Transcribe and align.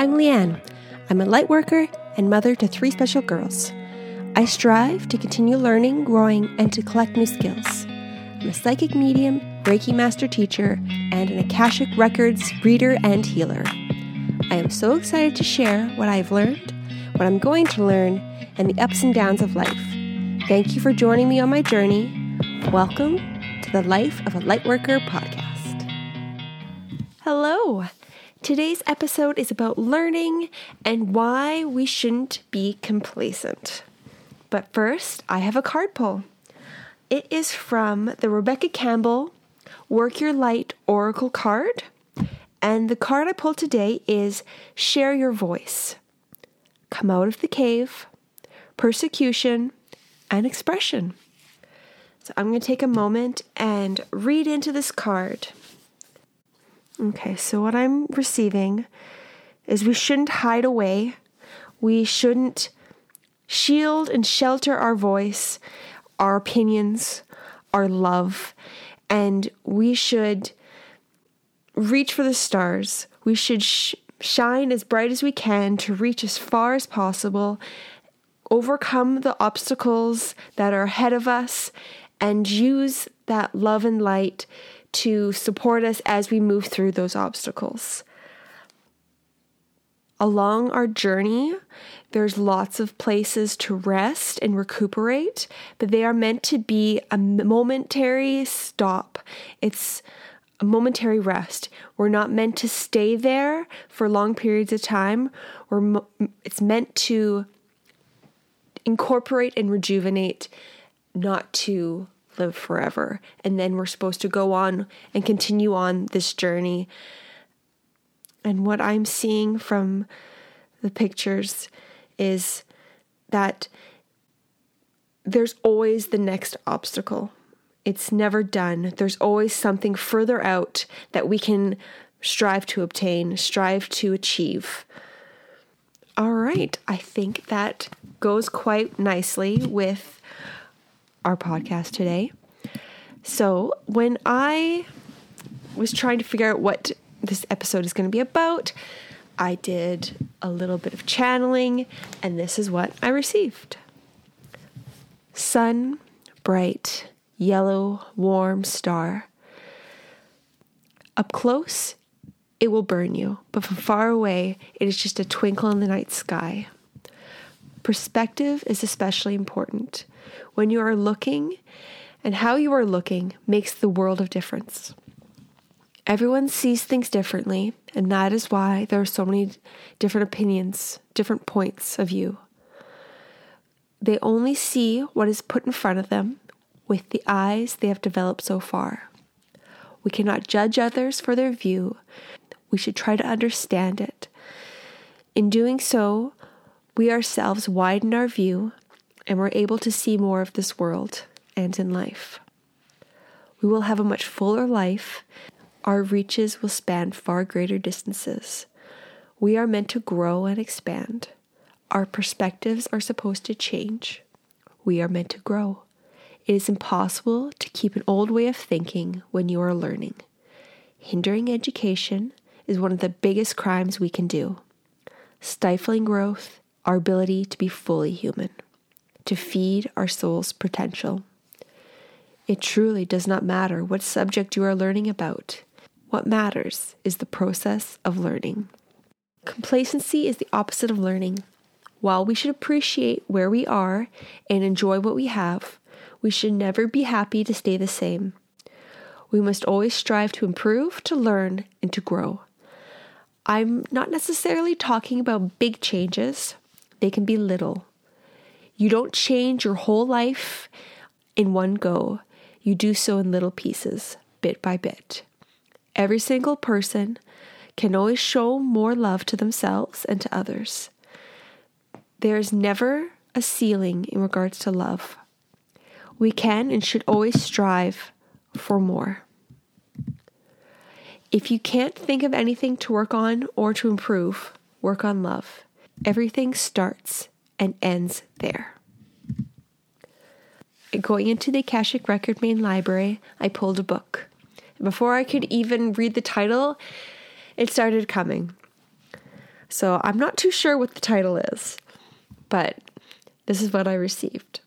I'm 0.00 0.14
Leanne. 0.14 0.58
I'm 1.10 1.20
a 1.20 1.26
light 1.26 1.50
worker 1.50 1.86
and 2.16 2.30
mother 2.30 2.54
to 2.54 2.66
three 2.66 2.90
special 2.90 3.20
girls. 3.20 3.70
I 4.34 4.46
strive 4.46 5.08
to 5.08 5.18
continue 5.18 5.58
learning, 5.58 6.04
growing, 6.04 6.48
and 6.58 6.72
to 6.72 6.80
collect 6.80 7.18
new 7.18 7.26
skills. 7.26 7.84
I'm 7.84 8.48
a 8.48 8.54
psychic 8.54 8.94
medium, 8.94 9.40
Reiki 9.64 9.94
master 9.94 10.26
teacher, 10.26 10.80
and 10.88 11.28
an 11.28 11.38
Akashic 11.38 11.90
Records 11.98 12.50
reader 12.64 12.96
and 13.04 13.26
healer. 13.26 13.62
I 14.50 14.54
am 14.54 14.70
so 14.70 14.94
excited 14.94 15.36
to 15.36 15.44
share 15.44 15.86
what 15.96 16.08
I've 16.08 16.32
learned, 16.32 16.72
what 17.16 17.26
I'm 17.26 17.38
going 17.38 17.66
to 17.66 17.84
learn, 17.84 18.20
and 18.56 18.70
the 18.70 18.82
ups 18.82 19.02
and 19.02 19.12
downs 19.12 19.42
of 19.42 19.54
life. 19.54 19.68
Thank 20.48 20.74
you 20.74 20.80
for 20.80 20.94
joining 20.94 21.28
me 21.28 21.40
on 21.40 21.50
my 21.50 21.60
journey. 21.60 22.38
Welcome 22.72 23.18
to 23.60 23.70
the 23.70 23.82
Life 23.82 24.26
of 24.26 24.34
a 24.34 24.40
Lightworker 24.40 25.06
podcast. 25.08 25.86
Hello. 27.20 27.84
Today's 28.42 28.82
episode 28.86 29.38
is 29.38 29.50
about 29.50 29.76
learning 29.76 30.48
and 30.82 31.14
why 31.14 31.62
we 31.62 31.84
shouldn't 31.84 32.40
be 32.50 32.78
complacent. 32.80 33.82
But 34.48 34.72
first, 34.72 35.22
I 35.28 35.40
have 35.40 35.56
a 35.56 35.62
card 35.62 35.92
pull. 35.94 36.24
It 37.10 37.26
is 37.28 37.52
from 37.52 38.14
the 38.20 38.30
Rebecca 38.30 38.70
Campbell 38.70 39.34
Work 39.90 40.22
Your 40.22 40.32
Light 40.32 40.72
Oracle 40.86 41.28
card. 41.28 41.82
And 42.62 42.88
the 42.88 42.96
card 42.96 43.28
I 43.28 43.32
pulled 43.32 43.58
today 43.58 44.00
is 44.06 44.42
Share 44.74 45.12
Your 45.12 45.32
Voice. 45.32 45.96
Come 46.88 47.10
out 47.10 47.28
of 47.28 47.42
the 47.42 47.48
cave, 47.48 48.06
persecution, 48.78 49.70
and 50.30 50.46
expression. 50.46 51.12
So 52.24 52.32
I'm 52.38 52.48
going 52.48 52.60
to 52.60 52.66
take 52.66 52.82
a 52.82 52.86
moment 52.86 53.42
and 53.54 54.00
read 54.10 54.46
into 54.46 54.72
this 54.72 54.90
card. 54.90 55.48
Okay, 57.00 57.34
so 57.34 57.62
what 57.62 57.74
I'm 57.74 58.04
receiving 58.10 58.84
is 59.66 59.86
we 59.86 59.94
shouldn't 59.94 60.28
hide 60.28 60.66
away. 60.66 61.14
We 61.80 62.04
shouldn't 62.04 62.68
shield 63.46 64.10
and 64.10 64.26
shelter 64.26 64.76
our 64.76 64.94
voice, 64.94 65.58
our 66.18 66.36
opinions, 66.36 67.22
our 67.72 67.88
love, 67.88 68.54
and 69.08 69.48
we 69.64 69.94
should 69.94 70.50
reach 71.74 72.12
for 72.12 72.22
the 72.22 72.34
stars. 72.34 73.06
We 73.24 73.34
should 73.34 73.62
sh- 73.62 73.94
shine 74.20 74.70
as 74.70 74.84
bright 74.84 75.10
as 75.10 75.22
we 75.22 75.32
can 75.32 75.78
to 75.78 75.94
reach 75.94 76.22
as 76.22 76.36
far 76.36 76.74
as 76.74 76.86
possible, 76.86 77.58
overcome 78.50 79.22
the 79.22 79.36
obstacles 79.40 80.34
that 80.56 80.74
are 80.74 80.82
ahead 80.82 81.14
of 81.14 81.26
us, 81.26 81.72
and 82.20 82.48
use 82.48 83.08
that 83.24 83.54
love 83.54 83.86
and 83.86 84.02
light 84.02 84.44
to 84.92 85.32
support 85.32 85.84
us 85.84 86.00
as 86.04 86.30
we 86.30 86.40
move 86.40 86.66
through 86.66 86.92
those 86.92 87.14
obstacles. 87.16 88.04
Along 90.18 90.70
our 90.70 90.86
journey, 90.86 91.54
there's 92.10 92.36
lots 92.36 92.78
of 92.78 92.98
places 92.98 93.56
to 93.58 93.74
rest 93.74 94.38
and 94.42 94.56
recuperate, 94.56 95.48
but 95.78 95.90
they 95.90 96.04
are 96.04 96.12
meant 96.12 96.42
to 96.44 96.58
be 96.58 97.00
a 97.10 97.16
momentary 97.16 98.44
stop. 98.44 99.18
It's 99.62 100.02
a 100.60 100.64
momentary 100.64 101.18
rest. 101.18 101.70
We're 101.96 102.10
not 102.10 102.30
meant 102.30 102.56
to 102.58 102.68
stay 102.68 103.16
there 103.16 103.66
for 103.88 104.10
long 104.10 104.34
periods 104.34 104.72
of 104.74 104.82
time. 104.82 105.30
We're, 105.70 106.02
it's 106.44 106.60
meant 106.60 106.94
to 106.96 107.46
incorporate 108.84 109.54
and 109.56 109.70
rejuvenate, 109.70 110.48
not 111.14 111.50
to 111.52 112.08
live 112.40 112.56
forever. 112.56 113.20
And 113.44 113.58
then 113.58 113.76
we're 113.76 113.86
supposed 113.86 114.20
to 114.22 114.28
go 114.28 114.52
on 114.52 114.86
and 115.14 115.24
continue 115.24 115.74
on 115.74 116.06
this 116.06 116.32
journey. 116.32 116.88
And 118.42 118.66
what 118.66 118.80
I'm 118.80 119.04
seeing 119.04 119.58
from 119.58 120.06
the 120.82 120.90
pictures 120.90 121.68
is 122.18 122.64
that 123.28 123.68
there's 125.24 125.54
always 125.62 126.08
the 126.08 126.18
next 126.18 126.56
obstacle. 126.66 127.30
It's 127.84 128.10
never 128.10 128.42
done. 128.42 128.92
There's 128.96 129.16
always 129.16 129.52
something 129.52 129.94
further 129.94 130.42
out 130.42 130.86
that 131.12 131.28
we 131.28 131.38
can 131.38 131.76
strive 132.20 132.66
to 132.66 132.82
obtain, 132.82 133.36
strive 133.36 133.88
to 133.90 134.12
achieve. 134.12 134.84
All 136.16 136.32
right, 136.32 136.76
I 136.86 136.96
think 136.96 137.46
that 137.46 137.88
goes 138.18 138.48
quite 138.48 138.98
nicely 138.98 139.58
with 139.64 140.20
our 141.24 141.36
podcast 141.36 141.90
today. 141.90 142.32
So, 143.22 143.74
when 143.86 144.18
I 144.24 144.86
was 145.76 145.92
trying 145.92 146.18
to 146.18 146.24
figure 146.24 146.50
out 146.50 146.60
what 146.60 146.92
this 147.22 147.44
episode 147.50 147.84
is 147.84 147.92
going 147.92 148.08
to 148.08 148.10
be 148.10 148.20
about, 148.20 148.72
I 149.38 149.56
did 149.56 150.28
a 150.42 150.50
little 150.50 150.78
bit 150.78 150.94
of 150.94 151.06
channeling, 151.06 151.86
and 152.22 152.38
this 152.38 152.58
is 152.58 152.70
what 152.70 152.92
I 153.02 153.08
received 153.08 153.76
Sun, 155.32 155.98
bright, 156.44 157.08
yellow, 157.38 158.06
warm 158.16 158.64
star. 158.64 159.28
Up 161.16 161.32
close, 161.32 161.96
it 162.60 162.68
will 162.68 162.82
burn 162.82 163.14
you, 163.14 163.38
but 163.52 163.64
from 163.64 163.76
far 163.76 164.08
away, 164.08 164.58
it 164.74 164.86
is 164.86 164.96
just 164.96 165.18
a 165.18 165.24
twinkle 165.24 165.70
in 165.70 165.80
the 165.80 165.86
night 165.86 166.12
sky. 166.12 166.68
Perspective 167.82 168.62
is 168.66 168.82
especially 168.82 169.34
important. 169.34 170.04
When 170.54 170.70
you 170.70 170.80
are 170.80 170.96
looking, 170.96 171.56
and 172.22 172.36
how 172.36 172.56
you 172.56 172.72
are 172.72 172.84
looking 172.84 173.34
makes 173.46 173.72
the 173.72 173.88
world 173.88 174.20
of 174.20 174.30
difference. 174.30 174.94
Everyone 176.06 176.48
sees 176.48 176.84
things 176.84 177.08
differently, 177.08 177.72
and 177.94 178.10
that 178.10 178.32
is 178.32 178.50
why 178.50 178.86
there 178.86 179.00
are 179.00 179.06
so 179.06 179.24
many 179.24 179.52
different 179.98 180.26
opinions, 180.26 180.98
different 181.14 181.46
points 181.46 181.98
of 181.98 182.08
view. 182.08 182.38
They 184.02 184.18
only 184.20 184.54
see 184.54 185.02
what 185.12 185.28
is 185.28 185.42
put 185.42 185.66
in 185.66 185.72
front 185.72 185.98
of 185.98 186.08
them 186.08 186.40
with 186.88 187.08
the 187.10 187.22
eyes 187.26 187.76
they 187.76 187.88
have 187.88 188.00
developed 188.00 188.42
so 188.42 188.58
far. 188.58 189.10
We 190.02 190.10
cannot 190.10 190.48
judge 190.48 190.78
others 190.78 191.20
for 191.20 191.36
their 191.36 191.52
view. 191.52 191.96
We 192.70 192.78
should 192.78 192.96
try 192.96 193.16
to 193.16 193.26
understand 193.26 194.00
it. 194.00 194.28
In 195.34 195.50
doing 195.50 195.78
so, 195.78 196.32
we 196.96 197.10
ourselves 197.10 197.68
widen 197.68 198.14
our 198.14 198.26
view 198.26 198.72
and 199.26 199.38
we're 199.38 199.50
able 199.52 199.78
to 199.78 199.92
see 199.92 200.16
more 200.16 200.40
of 200.40 200.52
this 200.52 200.78
world 200.78 201.24
and 201.56 201.78
in 201.78 201.92
life. 201.92 202.40
We 203.60 203.68
will 203.68 203.82
have 203.82 204.00
a 204.00 204.04
much 204.04 204.24
fuller 204.24 204.66
life. 204.66 205.22
Our 205.84 206.02
reaches 206.02 206.62
will 206.62 206.68
span 206.68 207.12
far 207.12 207.44
greater 207.44 207.78
distances. 207.78 208.66
We 209.38 209.56
are 209.56 209.66
meant 209.66 209.88
to 209.90 210.00
grow 210.00 210.46
and 210.46 210.58
expand. 210.58 211.28
Our 211.90 212.06
perspectives 212.06 212.86
are 212.92 213.00
supposed 213.00 213.44
to 213.44 213.54
change. 213.54 214.22
We 214.84 215.00
are 215.02 215.08
meant 215.08 215.30
to 215.30 215.38
grow. 215.38 215.82
It 216.46 216.54
is 216.54 216.68
impossible 216.68 217.52
to 217.58 217.70
keep 217.70 217.96
an 217.96 218.02
old 218.06 218.30
way 218.30 218.46
of 218.48 218.56
thinking 218.56 219.22
when 219.30 219.48
you 219.48 219.60
are 219.60 219.74
learning. 219.74 220.14
Hindering 220.98 221.50
education 221.50 222.32
is 222.66 222.78
one 222.78 222.92
of 222.92 223.00
the 223.00 223.08
biggest 223.08 223.56
crimes 223.56 223.98
we 223.98 224.10
can 224.10 224.26
do, 224.26 224.58
stifling 225.40 226.04
growth, 226.04 226.60
our 226.84 226.96
ability 226.96 227.44
to 227.46 227.58
be 227.58 227.68
fully 227.68 228.12
human, 228.12 228.50
to 229.30 229.36
feed 229.36 229.88
our 229.96 230.08
soul's 230.08 230.52
potential. 230.52 231.22
It 232.48 232.60
truly 232.60 233.04
does 233.04 233.28
not 233.28 233.44
matter 233.44 233.84
what 233.84 234.02
subject 234.02 234.56
you 234.56 234.64
are 234.64 234.74
learning 234.74 235.06
about. 235.06 235.62
What 236.08 236.26
matters 236.26 236.96
is 237.04 237.18
the 237.18 237.26
process 237.26 237.96
of 238.04 238.18
learning. 238.18 238.70
Complacency 239.44 240.26
is 240.26 240.38
the 240.38 240.48
opposite 240.52 240.90
of 240.90 240.98
learning. 240.98 241.44
While 242.00 242.24
we 242.24 242.34
should 242.34 242.50
appreciate 242.50 243.22
where 243.28 243.48
we 243.48 243.64
are 243.68 244.08
and 244.50 244.64
enjoy 244.64 244.98
what 244.98 245.14
we 245.14 245.28
have, 245.28 245.78
we 246.20 246.30
should 246.30 246.54
never 246.54 246.88
be 246.88 247.02
happy 247.02 247.44
to 247.44 247.54
stay 247.54 247.76
the 247.76 247.86
same. 247.86 248.32
We 249.30 249.40
must 249.40 249.64
always 249.64 249.94
strive 249.94 250.32
to 250.32 250.44
improve, 250.44 251.04
to 251.04 251.14
learn, 251.14 251.66
and 251.80 251.92
to 251.92 252.00
grow. 252.00 252.40
I'm 253.46 253.84
not 253.92 254.10
necessarily 254.10 254.74
talking 254.74 255.20
about 255.20 255.60
big 255.60 255.80
changes, 255.80 256.56
they 256.98 257.12
can 257.12 257.24
be 257.24 257.36
little. 257.36 257.84
You 258.80 258.88
don't 258.88 259.12
change 259.12 259.66
your 259.66 259.74
whole 259.74 260.06
life 260.06 260.70
in 261.36 261.52
one 261.52 261.74
go, 261.74 262.20
you 262.62 262.74
do 262.74 262.94
so 262.94 263.18
in 263.18 263.30
little 263.30 263.50
pieces, 263.50 264.16
bit 264.40 264.62
by 264.62 264.78
bit. 264.78 265.22
Every 265.94 266.18
single 266.18 266.56
person 266.56 267.18
can 267.76 267.94
always 267.94 268.18
show 268.18 268.58
more 268.58 268.94
love 268.94 269.26
to 269.26 269.36
themselves 269.36 270.06
and 270.06 270.18
to 270.22 270.34
others. 270.34 270.88
There 272.20 272.38
is 272.38 272.54
never 272.54 273.10
a 273.34 273.42
ceiling 273.42 274.06
in 274.06 274.22
regards 274.22 274.58
to 274.60 274.70
love. 274.70 275.18
We 276.18 276.32
can 276.32 276.70
and 276.70 276.82
should 276.82 277.04
always 277.06 277.42
strive 277.42 278.12
for 278.56 278.80
more. 278.80 279.24
If 281.30 281.50
you 281.50 281.58
can't 281.58 281.94
think 281.94 282.22
of 282.22 282.32
anything 282.32 282.78
to 282.78 282.94
work 282.94 283.12
on 283.12 283.44
or 283.56 283.74
to 283.74 283.90
improve, 283.90 284.54
work 284.80 285.04
on 285.04 285.22
love. 285.22 285.64
Everything 286.02 286.54
starts 286.54 287.28
and 287.60 287.74
ends 287.82 288.22
there. 288.40 288.74
Going 291.00 291.28
into 291.28 291.52
the 291.52 291.60
Akashic 291.60 292.08
Record 292.08 292.42
main 292.42 292.60
library, 292.60 293.20
I 293.38 293.48
pulled 293.48 293.78
a 293.78 293.84
book. 293.84 294.26
Before 294.82 295.14
I 295.14 295.22
could 295.22 295.44
even 295.44 295.92
read 295.92 296.14
the 296.14 296.20
title, 296.22 296.76
it 297.56 297.70
started 297.70 298.08
coming. 298.08 298.54
So 299.68 300.00
I'm 300.02 300.18
not 300.18 300.36
too 300.36 300.50
sure 300.50 300.76
what 300.76 300.94
the 300.94 301.00
title 301.00 301.36
is, 301.36 301.76
but 302.48 302.78
this 303.46 303.62
is 303.62 303.72
what 303.72 303.86
I 303.86 303.94
received. 303.94 304.60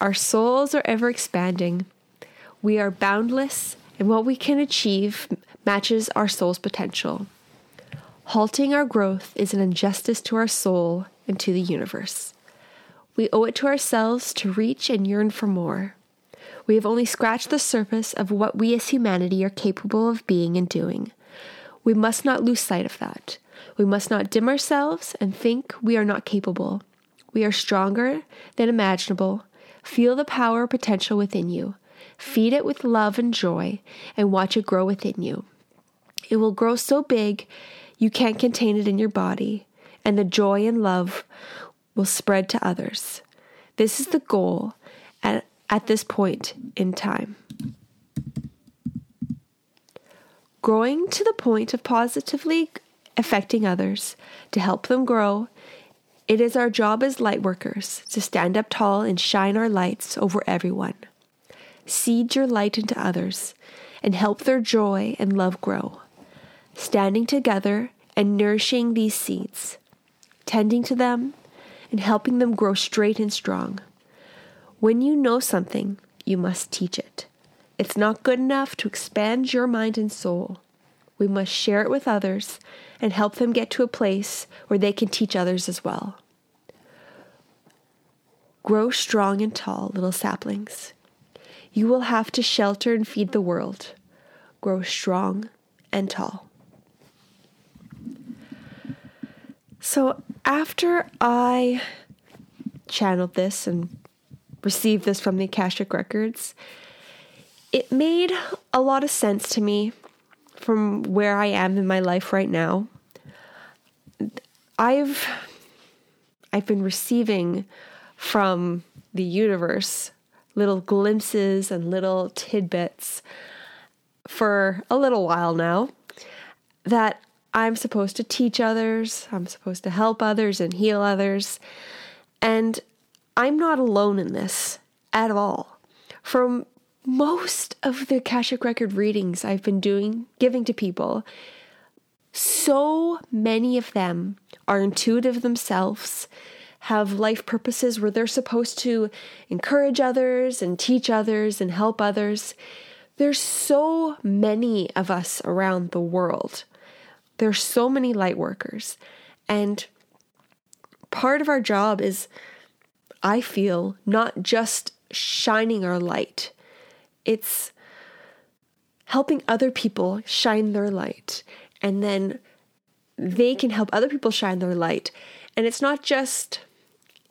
Our 0.00 0.12
souls 0.12 0.74
are 0.74 0.82
ever 0.84 1.08
expanding. 1.08 1.86
We 2.60 2.78
are 2.78 2.90
boundless, 2.90 3.76
and 3.98 4.08
what 4.08 4.26
we 4.26 4.36
can 4.36 4.58
achieve 4.58 5.28
matches 5.64 6.10
our 6.10 6.28
soul's 6.28 6.58
potential. 6.58 7.26
Halting 8.24 8.74
our 8.74 8.84
growth 8.84 9.32
is 9.34 9.54
an 9.54 9.60
injustice 9.60 10.20
to 10.22 10.36
our 10.36 10.48
soul 10.48 11.06
and 11.30 11.40
to 11.40 11.52
the 11.52 11.60
universe. 11.60 12.34
We 13.16 13.28
owe 13.32 13.44
it 13.44 13.54
to 13.56 13.68
ourselves 13.68 14.34
to 14.34 14.52
reach 14.52 14.90
and 14.90 15.06
yearn 15.06 15.30
for 15.30 15.46
more. 15.46 15.94
We 16.66 16.74
have 16.74 16.84
only 16.84 17.04
scratched 17.04 17.50
the 17.50 17.58
surface 17.58 18.12
of 18.12 18.32
what 18.32 18.58
we 18.58 18.74
as 18.74 18.88
humanity 18.88 19.44
are 19.44 19.50
capable 19.50 20.10
of 20.10 20.26
being 20.26 20.56
and 20.56 20.68
doing. 20.68 21.12
We 21.84 21.94
must 21.94 22.24
not 22.24 22.42
lose 22.42 22.60
sight 22.60 22.84
of 22.84 22.98
that. 22.98 23.38
We 23.76 23.84
must 23.84 24.10
not 24.10 24.28
dim 24.28 24.48
ourselves 24.48 25.14
and 25.20 25.34
think 25.34 25.72
we 25.80 25.96
are 25.96 26.04
not 26.04 26.24
capable. 26.24 26.82
We 27.32 27.44
are 27.44 27.52
stronger 27.52 28.22
than 28.56 28.68
imaginable. 28.68 29.44
Feel 29.84 30.16
the 30.16 30.24
power 30.24 30.66
potential 30.66 31.16
within 31.16 31.48
you. 31.48 31.76
Feed 32.18 32.52
it 32.52 32.64
with 32.64 32.84
love 32.84 33.18
and 33.18 33.32
joy 33.32 33.80
and 34.16 34.32
watch 34.32 34.56
it 34.56 34.66
grow 34.66 34.84
within 34.84 35.22
you. 35.22 35.44
It 36.28 36.36
will 36.36 36.52
grow 36.52 36.74
so 36.74 37.02
big 37.02 37.46
you 37.98 38.10
can't 38.10 38.38
contain 38.38 38.76
it 38.76 38.88
in 38.88 38.98
your 38.98 39.08
body, 39.08 39.66
and 40.04 40.18
the 40.18 40.24
joy 40.24 40.66
and 40.66 40.82
love 40.82 41.24
will 41.94 42.04
spread 42.04 42.48
to 42.48 42.66
others. 42.66 43.22
This 43.76 44.00
is 44.00 44.08
the 44.08 44.20
goal 44.20 44.74
at, 45.22 45.44
at 45.68 45.86
this 45.86 46.04
point 46.04 46.54
in 46.76 46.92
time. 46.92 47.36
Growing 50.62 51.08
to 51.08 51.24
the 51.24 51.32
point 51.32 51.72
of 51.72 51.82
positively 51.82 52.70
affecting 53.16 53.66
others 53.66 54.16
to 54.50 54.60
help 54.60 54.86
them 54.86 55.04
grow. 55.04 55.48
It 56.28 56.40
is 56.40 56.56
our 56.56 56.70
job 56.70 57.02
as 57.02 57.20
light 57.20 57.42
workers 57.42 58.02
to 58.10 58.20
stand 58.20 58.56
up 58.56 58.66
tall 58.68 59.02
and 59.02 59.18
shine 59.18 59.56
our 59.56 59.68
lights 59.68 60.16
over 60.18 60.42
everyone. 60.46 60.94
Seed 61.86 62.34
your 62.34 62.46
light 62.46 62.78
into 62.78 62.98
others 63.00 63.54
and 64.02 64.14
help 64.14 64.42
their 64.42 64.60
joy 64.60 65.16
and 65.18 65.36
love 65.36 65.60
grow. 65.60 66.00
Standing 66.74 67.26
together 67.26 67.90
and 68.16 68.36
nourishing 68.36 68.94
these 68.94 69.14
seeds, 69.14 69.78
tending 70.50 70.82
to 70.82 70.96
them, 70.96 71.32
and 71.92 72.00
helping 72.00 72.40
them 72.40 72.56
grow 72.56 72.74
straight 72.74 73.20
and 73.20 73.32
strong. 73.32 73.78
When 74.80 75.00
you 75.00 75.14
know 75.14 75.38
something, 75.38 75.96
you 76.24 76.36
must 76.36 76.72
teach 76.72 76.98
it. 76.98 77.26
It's 77.78 77.96
not 77.96 78.24
good 78.24 78.40
enough 78.40 78.74
to 78.78 78.88
expand 78.88 79.52
your 79.52 79.68
mind 79.68 79.96
and 79.96 80.10
soul. 80.10 80.58
We 81.18 81.28
must 81.28 81.52
share 81.52 81.82
it 81.82 81.88
with 81.88 82.08
others 82.08 82.58
and 83.00 83.12
help 83.12 83.36
them 83.36 83.52
get 83.52 83.70
to 83.70 83.84
a 83.84 83.96
place 84.00 84.48
where 84.66 84.76
they 84.78 84.92
can 84.92 85.06
teach 85.06 85.36
others 85.36 85.68
as 85.68 85.84
well. 85.84 86.18
Grow 88.64 88.90
strong 88.90 89.40
and 89.40 89.54
tall, 89.54 89.92
little 89.94 90.10
saplings. 90.10 90.94
You 91.72 91.86
will 91.86 92.10
have 92.10 92.32
to 92.32 92.42
shelter 92.42 92.92
and 92.92 93.06
feed 93.06 93.30
the 93.30 93.40
world. 93.40 93.94
Grow 94.60 94.82
strong 94.82 95.48
and 95.92 96.10
tall. 96.10 96.49
So, 99.80 100.22
after 100.44 101.06
I 101.20 101.80
channeled 102.86 103.34
this 103.34 103.66
and 103.66 103.96
received 104.62 105.04
this 105.04 105.20
from 105.20 105.38
the 105.38 105.46
Akashic 105.46 105.94
Records, 105.94 106.54
it 107.72 107.90
made 107.90 108.30
a 108.74 108.80
lot 108.82 109.04
of 109.04 109.10
sense 109.10 109.48
to 109.50 109.60
me 109.62 109.92
from 110.54 111.02
where 111.04 111.36
I 111.36 111.46
am 111.46 111.78
in 111.78 111.86
my 111.86 112.00
life 112.00 112.32
right 112.32 112.48
now. 112.48 112.88
I've 114.78 115.26
I've 116.52 116.66
been 116.66 116.82
receiving 116.82 117.64
from 118.16 118.84
the 119.14 119.22
universe 119.22 120.10
little 120.54 120.80
glimpses 120.80 121.70
and 121.70 121.90
little 121.90 122.28
tidbits 122.30 123.22
for 124.28 124.82
a 124.90 124.96
little 124.96 125.24
while 125.24 125.54
now 125.54 125.88
that 126.84 127.22
I'm 127.52 127.76
supposed 127.76 128.16
to 128.16 128.24
teach 128.24 128.60
others, 128.60 129.26
I'm 129.32 129.46
supposed 129.46 129.82
to 129.84 129.90
help 129.90 130.22
others 130.22 130.60
and 130.60 130.72
heal 130.72 131.02
others. 131.02 131.58
And 132.40 132.80
I'm 133.36 133.56
not 133.56 133.78
alone 133.78 134.18
in 134.18 134.32
this 134.32 134.78
at 135.12 135.30
all. 135.30 135.78
From 136.22 136.66
most 137.04 137.76
of 137.82 138.06
the 138.06 138.16
Akashic 138.16 138.64
Record 138.64 138.92
readings 138.92 139.44
I've 139.44 139.62
been 139.62 139.80
doing, 139.80 140.26
giving 140.38 140.64
to 140.66 140.72
people, 140.72 141.24
so 142.32 143.18
many 143.32 143.76
of 143.76 143.92
them 143.92 144.36
are 144.68 144.80
intuitive 144.80 145.42
themselves, 145.42 146.28
have 146.84 147.14
life 147.14 147.44
purposes 147.44 147.98
where 147.98 148.10
they're 148.10 148.26
supposed 148.26 148.78
to 148.78 149.10
encourage 149.48 150.00
others 150.00 150.62
and 150.62 150.78
teach 150.78 151.10
others 151.10 151.60
and 151.60 151.72
help 151.72 152.00
others. 152.00 152.54
There's 153.16 153.38
so 153.38 154.16
many 154.22 154.88
of 154.94 155.10
us 155.10 155.42
around 155.44 155.90
the 155.90 156.00
world. 156.00 156.64
There's 157.40 157.62
so 157.62 157.88
many 157.88 158.12
light 158.12 158.36
workers. 158.36 158.98
And 159.48 159.86
part 161.10 161.40
of 161.40 161.48
our 161.48 161.62
job 161.62 162.02
is, 162.02 162.28
I 163.22 163.40
feel, 163.40 163.96
not 164.04 164.42
just 164.42 164.92
shining 165.10 165.82
our 165.82 165.98
light. 165.98 166.52
It's 167.24 167.72
helping 169.06 169.42
other 169.48 169.70
people 169.70 170.20
shine 170.26 170.74
their 170.74 170.90
light. 170.90 171.42
And 171.80 172.02
then 172.02 172.40
they 173.16 173.54
can 173.54 173.70
help 173.70 173.88
other 173.90 174.08
people 174.08 174.30
shine 174.30 174.58
their 174.58 174.74
light. 174.74 175.10
And 175.56 175.64
it's 175.66 175.80
not 175.80 176.02
just 176.02 176.60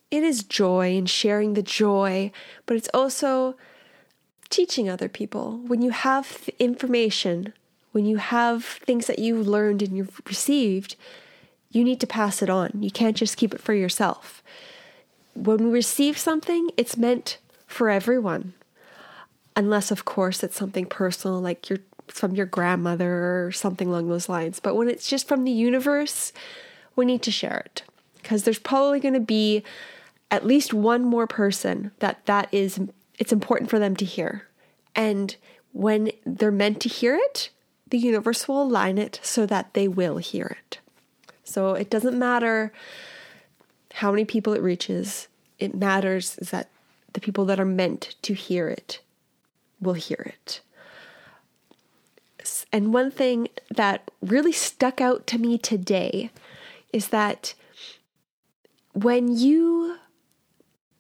it 0.10 0.24
is 0.24 0.44
joy 0.44 0.98
and 0.98 1.08
sharing 1.08 1.54
the 1.54 1.62
joy 1.62 2.32
but 2.66 2.76
it's 2.76 2.90
also 2.96 3.56
teaching 4.50 4.90
other 4.90 5.08
people. 5.08 5.60
When 5.68 5.84
you 5.84 5.92
have 5.92 6.50
information 6.58 7.54
when 7.92 8.06
you 8.06 8.18
have 8.18 8.64
things 8.64 9.08
that 9.08 9.20
you've 9.20 9.48
learned 9.48 9.82
and 9.82 9.96
you've 9.96 10.22
received 10.26 10.96
you 11.72 11.84
need 11.84 12.00
to 12.00 12.08
pass 12.08 12.42
it 12.42 12.50
on 12.50 12.72
you 12.80 12.92
can't 12.92 13.18
just 13.18 13.38
keep 13.38 13.54
it 13.54 13.62
for 13.62 13.74
yourself 13.74 14.44
when 15.34 15.66
we 15.66 15.70
receive 15.70 16.18
something 16.18 16.70
it's 16.78 16.98
meant 16.98 17.38
for 17.68 17.90
everyone 17.90 18.54
unless 19.56 19.92
of 19.92 20.06
course 20.06 20.44
it's 20.44 20.56
something 20.56 20.86
personal 20.86 21.40
like 21.40 21.70
your 21.70 21.80
from 22.12 22.36
your 22.36 22.46
grandmother 22.46 23.46
or 23.46 23.52
something 23.52 23.88
along 23.88 24.10
those 24.10 24.30
lines. 24.30 24.60
But 24.60 24.76
when 24.76 24.90
it's 24.90 25.08
just 25.08 25.28
from 25.28 25.44
the 25.44 25.52
universe, 25.52 26.34
we 26.96 27.06
need 27.06 27.22
to 27.24 27.32
share 27.32 27.58
it 27.66 27.84
because 28.22 28.44
there's 28.44 28.60
probably 28.60 29.00
going 29.00 29.14
to 29.14 29.20
be 29.20 29.64
at 30.32 30.46
least 30.46 30.74
one 30.74 31.04
more 31.04 31.28
person 31.28 31.92
that 32.00 32.26
that 32.26 32.50
is 32.52 32.80
it's 33.18 33.34
important 33.34 33.70
for 33.70 33.80
them 33.80 33.96
to 33.98 34.06
hear. 34.06 34.48
And 34.96 35.36
when 35.74 36.12
they're 36.26 36.52
meant 36.52 36.82
to 36.82 36.90
hear 36.90 37.16
it, 37.16 37.50
the 37.90 37.98
universe 37.98 38.48
will 38.48 38.62
align 38.62 38.98
it 38.98 39.20
so 39.24 39.46
that 39.46 39.74
they 39.74 39.88
will 39.88 40.18
hear 40.18 40.58
it. 40.60 40.80
So 41.44 41.74
it 41.74 41.90
doesn't 41.90 42.18
matter 42.18 42.72
how 43.96 44.12
many 44.12 44.26
people 44.26 44.54
it 44.54 44.62
reaches. 44.62 45.28
It 45.58 45.76
matters 45.76 46.38
is 46.38 46.52
that 46.52 46.70
the 47.14 47.20
people 47.20 47.46
that 47.46 47.60
are 47.60 47.66
meant 47.66 48.16
to 48.22 48.34
hear 48.34 48.70
it 48.70 49.02
will 49.82 49.94
hear 49.94 50.24
it. 50.26 50.62
And 52.72 52.94
one 52.94 53.12
thing 53.12 53.48
that 53.76 54.12
really 54.22 54.52
stuck 54.52 55.02
out 55.02 55.26
to 55.28 55.38
me 55.38 55.58
today 55.58 56.32
is 56.94 57.10
that 57.10 57.54
when 58.94 59.36
you. 59.36 59.98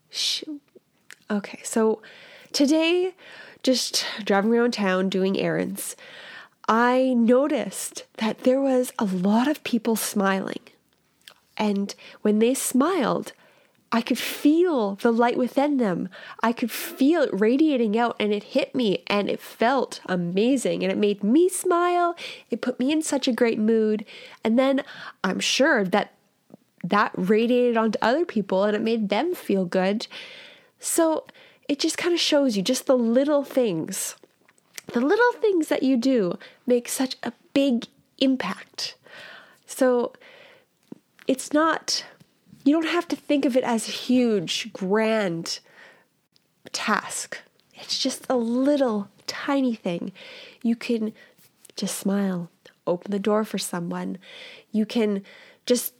Sh- 0.09 0.43
okay, 1.29 1.59
so 1.63 2.01
today, 2.51 3.13
just 3.61 4.05
driving 4.23 4.53
around 4.53 4.73
town 4.73 5.09
doing 5.09 5.39
errands, 5.39 5.95
I 6.69 7.15
noticed 7.15 8.05
that 8.17 8.43
there 8.43 8.61
was 8.61 8.93
a 8.99 9.05
lot 9.05 9.47
of 9.47 9.63
people 9.63 9.95
smiling. 9.95 10.59
And 11.57 11.95
when 12.21 12.37
they 12.37 12.53
smiled, 12.53 13.33
I 13.91 14.01
could 14.01 14.19
feel 14.19 14.93
the 14.93 15.11
light 15.11 15.35
within 15.35 15.77
them. 15.77 16.09
I 16.43 16.53
could 16.53 16.69
feel 16.69 17.23
it 17.23 17.31
radiating 17.33 17.97
out, 17.97 18.15
and 18.19 18.31
it 18.31 18.43
hit 18.43 18.75
me, 18.75 19.03
and 19.07 19.27
it 19.31 19.41
felt 19.41 19.99
amazing. 20.05 20.83
And 20.83 20.91
it 20.91 20.97
made 20.97 21.23
me 21.23 21.49
smile. 21.49 22.15
It 22.51 22.61
put 22.61 22.79
me 22.79 22.91
in 22.91 23.01
such 23.01 23.27
a 23.27 23.33
great 23.33 23.57
mood. 23.57 24.05
And 24.43 24.59
then 24.59 24.83
I'm 25.23 25.39
sure 25.39 25.83
that 25.85 26.13
that 26.83 27.11
radiated 27.15 27.77
onto 27.77 27.99
other 28.01 28.25
people 28.25 28.63
and 28.63 28.75
it 28.75 28.81
made 28.81 29.09
them 29.09 29.35
feel 29.35 29.65
good. 29.65 30.07
So 30.79 31.25
it 31.67 31.79
just 31.79 31.97
kind 31.97 32.13
of 32.13 32.19
shows 32.19 32.55
you 32.55 32.63
just 32.63 32.85
the 32.85 32.95
little 32.95 33.43
things. 33.43 34.15
The 34.93 35.01
little 35.01 35.33
things 35.33 35.67
that 35.67 35.83
you 35.83 35.97
do 35.97 36.37
make 36.65 36.87
such 36.87 37.15
a 37.23 37.33
big 37.53 37.85
impact. 38.17 38.95
So 39.65 40.13
it's 41.27 41.53
not 41.53 42.03
you 42.63 42.73
don't 42.73 42.91
have 42.91 43.07
to 43.07 43.15
think 43.15 43.45
of 43.45 43.55
it 43.55 43.63
as 43.63 43.87
a 43.87 43.91
huge, 43.91 44.71
grand 44.73 45.59
task. 46.71 47.39
It's 47.73 47.97
just 47.97 48.25
a 48.29 48.35
little 48.35 49.09
tiny 49.27 49.75
thing. 49.75 50.11
You 50.61 50.75
can 50.75 51.13
just 51.75 51.97
smile 51.97 52.51
open 52.85 53.11
the 53.11 53.19
door 53.19 53.43
for 53.43 53.57
someone. 53.57 54.17
You 54.71 54.85
can 54.85 55.23
just 55.65 55.93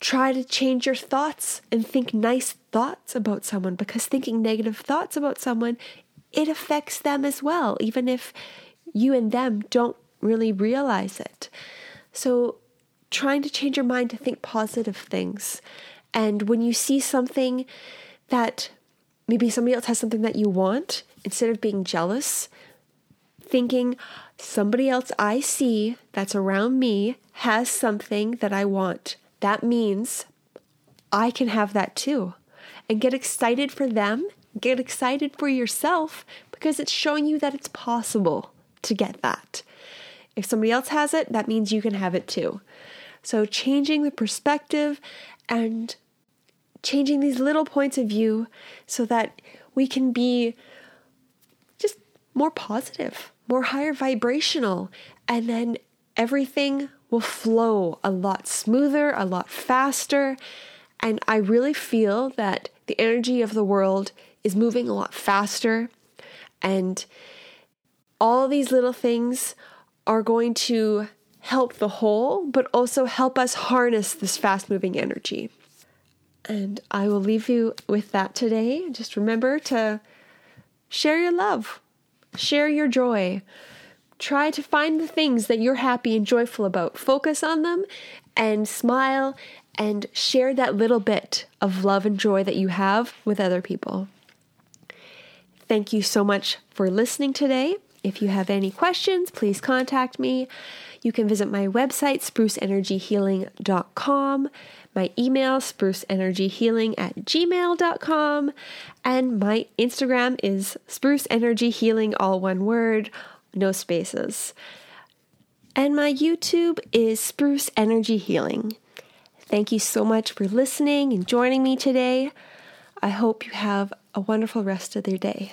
try 0.00 0.32
to 0.32 0.42
change 0.42 0.86
your 0.86 0.96
thoughts 0.96 1.60
and 1.70 1.86
think 1.86 2.12
nice 2.12 2.52
thoughts 2.72 3.14
about 3.14 3.44
someone 3.44 3.76
because 3.76 4.06
thinking 4.06 4.42
negative 4.42 4.78
thoughts 4.78 5.16
about 5.16 5.38
someone 5.38 5.76
it 6.32 6.48
affects 6.48 6.98
them 6.98 7.24
as 7.24 7.42
well 7.42 7.76
even 7.80 8.08
if 8.08 8.32
you 8.92 9.14
and 9.14 9.32
them 9.32 9.60
don't 9.70 9.96
really 10.20 10.52
realize 10.52 11.20
it. 11.20 11.50
So 12.12 12.56
trying 13.10 13.42
to 13.42 13.50
change 13.50 13.76
your 13.76 13.84
mind 13.84 14.10
to 14.10 14.16
think 14.16 14.40
positive 14.42 14.96
things. 14.96 15.60
And 16.14 16.42
when 16.42 16.62
you 16.62 16.72
see 16.72 17.00
something 17.00 17.66
that 18.28 18.70
maybe 19.28 19.50
somebody 19.50 19.74
else 19.74 19.86
has 19.86 19.98
something 19.98 20.22
that 20.22 20.36
you 20.36 20.48
want, 20.48 21.02
instead 21.24 21.50
of 21.50 21.60
being 21.60 21.84
jealous, 21.84 22.48
thinking 23.40 23.96
somebody 24.38 24.88
else 24.88 25.12
I 25.18 25.40
see 25.40 25.96
that's 26.12 26.34
around 26.34 26.78
me 26.78 27.16
has 27.32 27.68
something 27.68 28.32
that 28.36 28.52
I 28.52 28.64
want. 28.64 29.16
That 29.40 29.62
means 29.62 30.24
I 31.10 31.30
can 31.30 31.48
have 31.48 31.72
that 31.72 31.94
too. 31.96 32.34
And 32.88 33.00
get 33.00 33.14
excited 33.14 33.70
for 33.70 33.86
them, 33.86 34.26
get 34.60 34.80
excited 34.80 35.36
for 35.36 35.48
yourself 35.48 36.24
because 36.50 36.78
it's 36.78 36.92
showing 36.92 37.26
you 37.26 37.38
that 37.38 37.54
it's 37.54 37.68
possible 37.68 38.52
to 38.82 38.94
get 38.94 39.20
that. 39.22 39.62
If 40.36 40.46
somebody 40.46 40.70
else 40.70 40.88
has 40.88 41.14
it, 41.14 41.32
that 41.32 41.48
means 41.48 41.72
you 41.72 41.82
can 41.82 41.94
have 41.94 42.14
it 42.14 42.26
too. 42.26 42.60
So, 43.22 43.44
changing 43.44 44.02
the 44.02 44.10
perspective 44.10 45.00
and 45.48 45.94
changing 46.82 47.20
these 47.20 47.38
little 47.38 47.64
points 47.64 47.98
of 47.98 48.08
view 48.08 48.48
so 48.86 49.04
that 49.06 49.40
we 49.74 49.86
can 49.86 50.12
be 50.12 50.56
just 51.78 51.98
more 52.34 52.50
positive, 52.50 53.32
more 53.48 53.62
higher 53.62 53.92
vibrational, 53.92 54.90
and 55.28 55.48
then 55.48 55.76
everything 56.16 56.88
will 57.10 57.20
flow 57.20 57.98
a 58.02 58.10
lot 58.10 58.46
smoother, 58.46 59.12
a 59.12 59.24
lot 59.24 59.48
faster. 59.48 60.36
And 61.00 61.20
I 61.28 61.36
really 61.36 61.74
feel 61.74 62.30
that 62.30 62.70
the 62.92 63.00
energy 63.00 63.40
of 63.40 63.54
the 63.54 63.64
world 63.64 64.12
is 64.44 64.54
moving 64.54 64.86
a 64.86 64.92
lot 64.92 65.14
faster. 65.14 65.88
And 66.60 67.02
all 68.20 68.48
these 68.48 68.70
little 68.70 68.92
things 68.92 69.54
are 70.06 70.22
going 70.22 70.52
to 70.52 71.08
help 71.40 71.74
the 71.74 71.88
whole, 71.88 72.44
but 72.44 72.68
also 72.74 73.06
help 73.06 73.38
us 73.38 73.54
harness 73.54 74.12
this 74.12 74.36
fast 74.36 74.68
moving 74.68 74.98
energy. 74.98 75.48
And 76.44 76.80
I 76.90 77.08
will 77.08 77.20
leave 77.20 77.48
you 77.48 77.74
with 77.88 78.12
that 78.12 78.34
today. 78.34 78.90
Just 78.90 79.16
remember 79.16 79.58
to 79.60 80.02
share 80.90 81.18
your 81.18 81.32
love, 81.32 81.80
share 82.36 82.68
your 82.68 82.88
joy. 82.88 83.40
Try 84.18 84.50
to 84.50 84.62
find 84.62 85.00
the 85.00 85.08
things 85.08 85.46
that 85.46 85.60
you're 85.60 85.76
happy 85.76 86.14
and 86.14 86.26
joyful 86.26 86.66
about. 86.66 86.98
Focus 86.98 87.42
on 87.42 87.62
them 87.62 87.86
and 88.36 88.68
smile 88.68 89.34
and 89.78 90.06
share 90.12 90.54
that 90.54 90.76
little 90.76 91.00
bit 91.00 91.46
of 91.60 91.84
love 91.84 92.06
and 92.06 92.18
joy 92.18 92.44
that 92.44 92.56
you 92.56 92.68
have 92.68 93.14
with 93.24 93.40
other 93.40 93.62
people. 93.62 94.08
Thank 95.68 95.92
you 95.92 96.02
so 96.02 96.22
much 96.22 96.58
for 96.70 96.90
listening 96.90 97.32
today. 97.32 97.76
If 98.02 98.20
you 98.20 98.28
have 98.28 98.50
any 98.50 98.70
questions, 98.70 99.30
please 99.30 99.58
contact 99.60 100.18
me. 100.18 100.48
You 101.02 101.12
can 101.12 101.28
visit 101.28 101.48
my 101.48 101.68
website, 101.68 102.20
spruceenergyhealing.com, 102.20 104.50
my 104.94 105.10
email, 105.18 105.58
spruceenergyhealing 105.58 106.94
at 106.98 107.24
gmail.com, 107.24 108.52
and 109.04 109.40
my 109.40 109.66
Instagram 109.78 110.38
is 110.42 110.76
spruceenergyhealing, 110.88 112.14
all 112.20 112.40
one 112.40 112.64
word, 112.64 113.10
no 113.54 113.72
spaces. 113.72 114.54
And 115.74 115.96
my 115.96 116.12
YouTube 116.12 116.78
is 116.92 117.18
Spruce 117.18 117.70
Energy 117.76 118.18
Healing. 118.18 118.76
Thank 119.52 119.70
you 119.70 119.80
so 119.80 120.02
much 120.02 120.32
for 120.32 120.46
listening 120.46 121.12
and 121.12 121.28
joining 121.28 121.62
me 121.62 121.76
today. 121.76 122.32
I 123.02 123.10
hope 123.10 123.44
you 123.44 123.52
have 123.52 123.92
a 124.14 124.20
wonderful 124.22 124.64
rest 124.64 124.96
of 124.96 125.06
your 125.06 125.18
day. 125.18 125.52